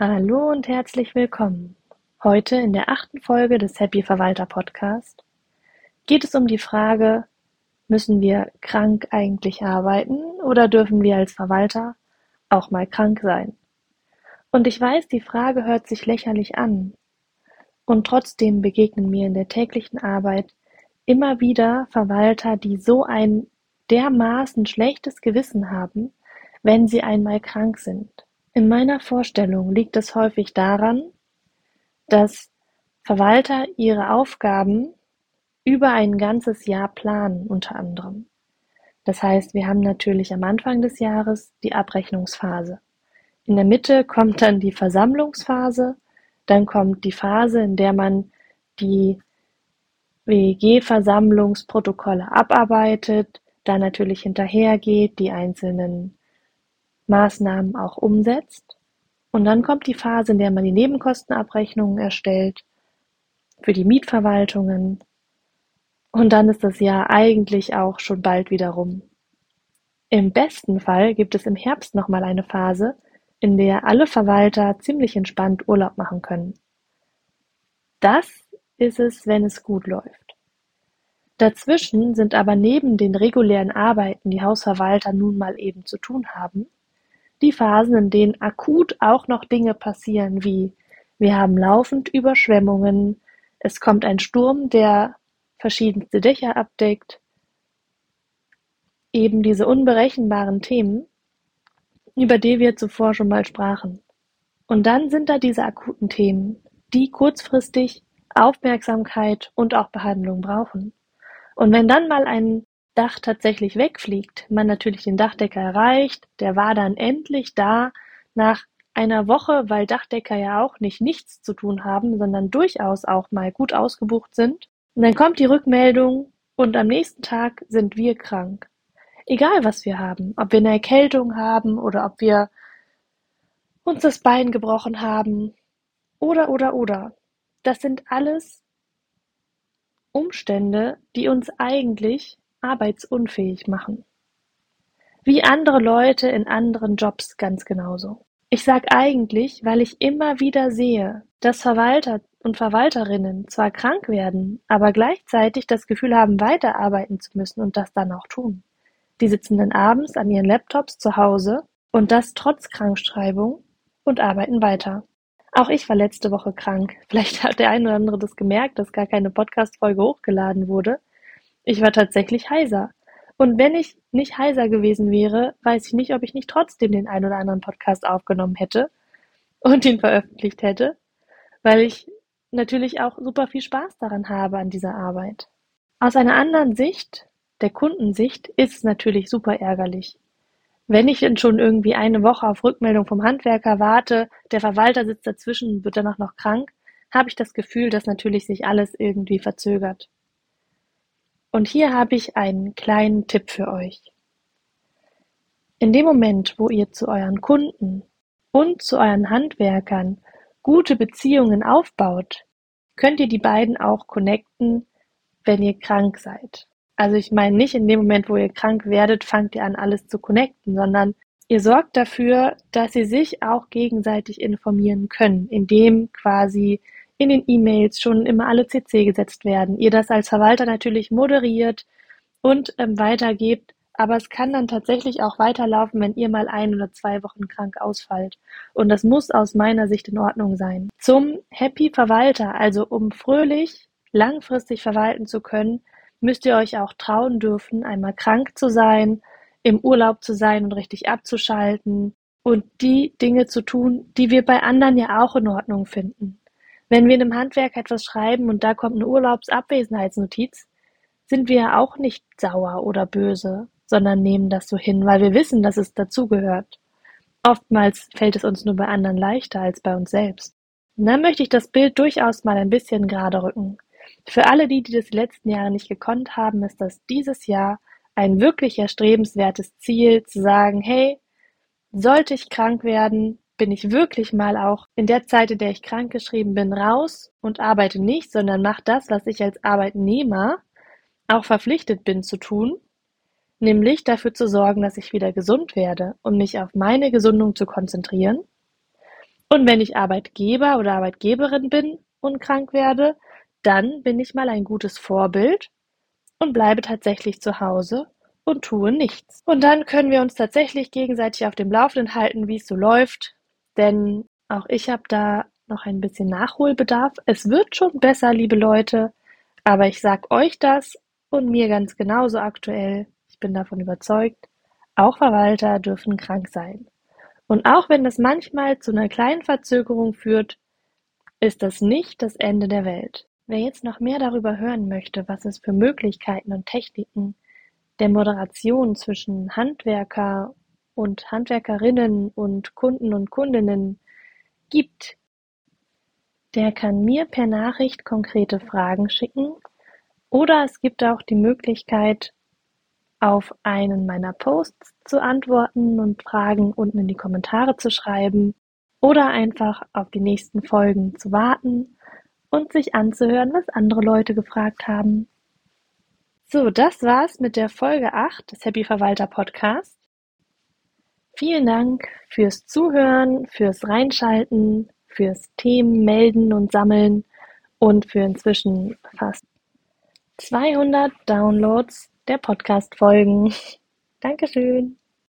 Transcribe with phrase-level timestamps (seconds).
[0.00, 1.74] Hallo und herzlich willkommen.
[2.22, 5.24] Heute in der achten Folge des Happy Verwalter Podcast
[6.06, 7.24] geht es um die Frage,
[7.88, 11.96] müssen wir krank eigentlich arbeiten oder dürfen wir als Verwalter
[12.48, 13.56] auch mal krank sein?
[14.52, 16.94] Und ich weiß, die Frage hört sich lächerlich an.
[17.84, 20.54] Und trotzdem begegnen mir in der täglichen Arbeit
[21.06, 23.48] immer wieder Verwalter, die so ein
[23.90, 26.12] dermaßen schlechtes Gewissen haben,
[26.62, 28.27] wenn sie einmal krank sind.
[28.58, 31.12] In meiner Vorstellung liegt es häufig daran,
[32.08, 32.50] dass
[33.04, 34.94] Verwalter ihre Aufgaben
[35.62, 38.26] über ein ganzes Jahr planen unter anderem.
[39.04, 42.80] Das heißt, wir haben natürlich am Anfang des Jahres die Abrechnungsphase.
[43.44, 45.96] In der Mitte kommt dann die Versammlungsphase,
[46.46, 48.32] dann kommt die Phase, in der man
[48.80, 49.20] die
[50.24, 56.17] WEG-Versammlungsprotokolle abarbeitet, dann natürlich hinterhergeht, die einzelnen
[57.08, 58.76] Maßnahmen auch umsetzt.
[59.30, 62.64] Und dann kommt die Phase, in der man die Nebenkostenabrechnungen erstellt
[63.62, 65.00] für die Mietverwaltungen.
[66.10, 69.02] Und dann ist das Jahr eigentlich auch schon bald wieder rum.
[70.10, 72.96] Im besten Fall gibt es im Herbst nochmal eine Phase,
[73.40, 76.54] in der alle Verwalter ziemlich entspannt Urlaub machen können.
[78.00, 78.26] Das
[78.78, 80.36] ist es, wenn es gut läuft.
[81.36, 86.66] Dazwischen sind aber neben den regulären Arbeiten, die Hausverwalter nun mal eben zu tun haben,
[87.42, 90.72] die Phasen, in denen akut auch noch Dinge passieren, wie
[91.18, 93.20] wir haben laufend Überschwemmungen,
[93.58, 95.16] es kommt ein Sturm, der
[95.58, 97.20] verschiedenste Dächer abdeckt,
[99.12, 101.06] eben diese unberechenbaren Themen,
[102.14, 104.00] über die wir zuvor schon mal sprachen.
[104.66, 110.92] Und dann sind da diese akuten Themen, die kurzfristig Aufmerksamkeit und auch Behandlung brauchen.
[111.56, 112.66] Und wenn dann mal ein
[112.98, 117.92] Dach tatsächlich wegfliegt, man natürlich den Dachdecker erreicht, der war dann endlich da
[118.34, 123.30] nach einer Woche, weil Dachdecker ja auch nicht nichts zu tun haben, sondern durchaus auch
[123.30, 124.68] mal gut ausgebucht sind.
[124.96, 128.68] Und dann kommt die Rückmeldung und am nächsten Tag sind wir krank.
[129.26, 132.50] Egal was wir haben, ob wir eine Erkältung haben oder ob wir
[133.84, 135.54] uns das Bein gebrochen haben
[136.18, 137.14] oder oder oder.
[137.62, 138.64] Das sind alles
[140.10, 144.04] Umstände, die uns eigentlich arbeitsunfähig machen.
[145.24, 148.24] Wie andere Leute in anderen Jobs ganz genauso.
[148.50, 154.62] Ich sag eigentlich, weil ich immer wieder sehe, dass Verwalter und Verwalterinnen zwar krank werden,
[154.68, 158.62] aber gleichzeitig das Gefühl haben, weiterarbeiten zu müssen und das dann auch tun.
[159.20, 163.64] Die sitzen dann abends an ihren Laptops zu Hause und das trotz Krankschreibung
[164.04, 165.04] und arbeiten weiter.
[165.52, 166.96] Auch ich war letzte Woche krank.
[167.08, 171.00] Vielleicht hat der eine oder andere das gemerkt, dass gar keine Podcast-Folge hochgeladen wurde.
[171.70, 172.92] Ich war tatsächlich heiser.
[173.36, 177.06] Und wenn ich nicht heiser gewesen wäre, weiß ich nicht, ob ich nicht trotzdem den
[177.06, 178.90] ein oder anderen Podcast aufgenommen hätte
[179.60, 180.96] und ihn veröffentlicht hätte,
[181.62, 182.10] weil ich
[182.52, 185.48] natürlich auch super viel Spaß daran habe an dieser Arbeit.
[186.00, 187.26] Aus einer anderen Sicht,
[187.60, 190.18] der Kundensicht, ist es natürlich super ärgerlich.
[190.86, 195.26] Wenn ich denn schon irgendwie eine Woche auf Rückmeldung vom Handwerker warte, der Verwalter sitzt
[195.26, 196.70] dazwischen und wird danach noch krank,
[197.12, 200.08] habe ich das Gefühl, dass natürlich sich alles irgendwie verzögert.
[201.50, 204.02] Und hier habe ich einen kleinen Tipp für euch.
[205.78, 208.02] In dem Moment, wo ihr zu euren Kunden
[208.52, 210.18] und zu euren Handwerkern
[210.62, 212.44] gute Beziehungen aufbaut,
[212.96, 214.86] könnt ihr die beiden auch connecten,
[215.44, 216.66] wenn ihr krank seid.
[216.96, 220.08] Also ich meine nicht in dem Moment, wo ihr krank werdet, fangt ihr an, alles
[220.08, 221.14] zu connecten, sondern
[221.46, 226.80] ihr sorgt dafür, dass sie sich auch gegenseitig informieren können, indem quasi
[227.18, 231.84] in den E-Mails schon immer alle CC gesetzt werden, ihr das als Verwalter natürlich moderiert
[232.40, 236.92] und ähm, weitergebt, aber es kann dann tatsächlich auch weiterlaufen, wenn ihr mal ein oder
[236.92, 238.38] zwei Wochen krank ausfallt.
[238.72, 240.88] Und das muss aus meiner Sicht in Ordnung sein.
[240.98, 245.82] Zum Happy Verwalter, also um fröhlich langfristig verwalten zu können,
[246.20, 249.20] müsst ihr euch auch trauen dürfen, einmal krank zu sein,
[249.64, 252.14] im Urlaub zu sein und richtig abzuschalten
[252.44, 256.40] und die Dinge zu tun, die wir bei anderen ja auch in Ordnung finden.
[256.88, 260.66] Wenn wir in einem Handwerk etwas schreiben und da kommt eine Urlaubsabwesenheitsnotiz,
[261.26, 265.34] sind wir ja auch nicht sauer oder böse, sondern nehmen das so hin, weil wir
[265.34, 266.80] wissen, dass es dazugehört.
[267.42, 270.54] Oftmals fällt es uns nur bei anderen leichter als bei uns selbst.
[270.96, 273.78] Und dann möchte ich das Bild durchaus mal ein bisschen gerade rücken.
[274.26, 277.78] Für alle die, die das die letzten Jahre nicht gekonnt haben, ist das dieses Jahr
[278.14, 281.20] ein wirklich erstrebenswertes Ziel, zu sagen, hey,
[281.92, 285.82] sollte ich krank werden, bin ich wirklich mal auch in der Zeit, in der ich
[285.82, 290.58] krankgeschrieben bin, raus und arbeite nicht, sondern mache das, was ich als Arbeitnehmer
[291.28, 292.78] auch verpflichtet bin zu tun,
[293.60, 297.66] nämlich dafür zu sorgen, dass ich wieder gesund werde, um mich auf meine Gesundung zu
[297.66, 298.40] konzentrieren
[299.50, 303.16] Und wenn ich Arbeitgeber oder Arbeitgeberin bin und krank werde,
[303.62, 305.70] dann bin ich mal ein gutes Vorbild
[306.38, 308.06] und bleibe tatsächlich zu Hause
[308.44, 309.42] und tue nichts.
[309.46, 313.34] Und dann können wir uns tatsächlich gegenseitig auf dem Laufenden halten, wie es so läuft,
[313.78, 317.12] denn auch ich habe da noch ein bisschen Nachholbedarf.
[317.26, 319.12] Es wird schon besser, liebe Leute,
[319.64, 320.98] aber ich sag euch das
[321.30, 323.06] und mir ganz genauso aktuell.
[323.28, 324.48] Ich bin davon überzeugt,
[324.94, 326.86] auch Verwalter dürfen krank sein.
[327.46, 330.58] Und auch wenn das manchmal zu einer kleinen Verzögerung führt,
[331.40, 333.26] ist das nicht das Ende der Welt.
[333.46, 337.36] Wer jetzt noch mehr darüber hören möchte, was es für Möglichkeiten und Techniken
[337.98, 340.54] der Moderation zwischen Handwerker
[340.98, 344.00] und Handwerkerinnen und Kunden und Kundinnen
[344.68, 345.16] gibt,
[346.56, 349.52] der kann mir per Nachricht konkrete Fragen schicken
[350.28, 352.32] oder es gibt auch die Möglichkeit,
[353.20, 358.56] auf einen meiner Posts zu antworten und Fragen unten in die Kommentare zu schreiben
[359.00, 361.96] oder einfach auf die nächsten Folgen zu warten
[362.50, 365.28] und sich anzuhören, was andere Leute gefragt haben.
[366.44, 369.97] So, das war's mit der Folge 8 des Happy Verwalter Podcast.
[371.38, 377.24] Vielen Dank fürs Zuhören, fürs Reinschalten, fürs Themen melden und sammeln
[377.78, 379.44] und für inzwischen fast
[380.38, 383.54] 200 Downloads der Podcast-Folgen.
[384.20, 384.97] Dankeschön.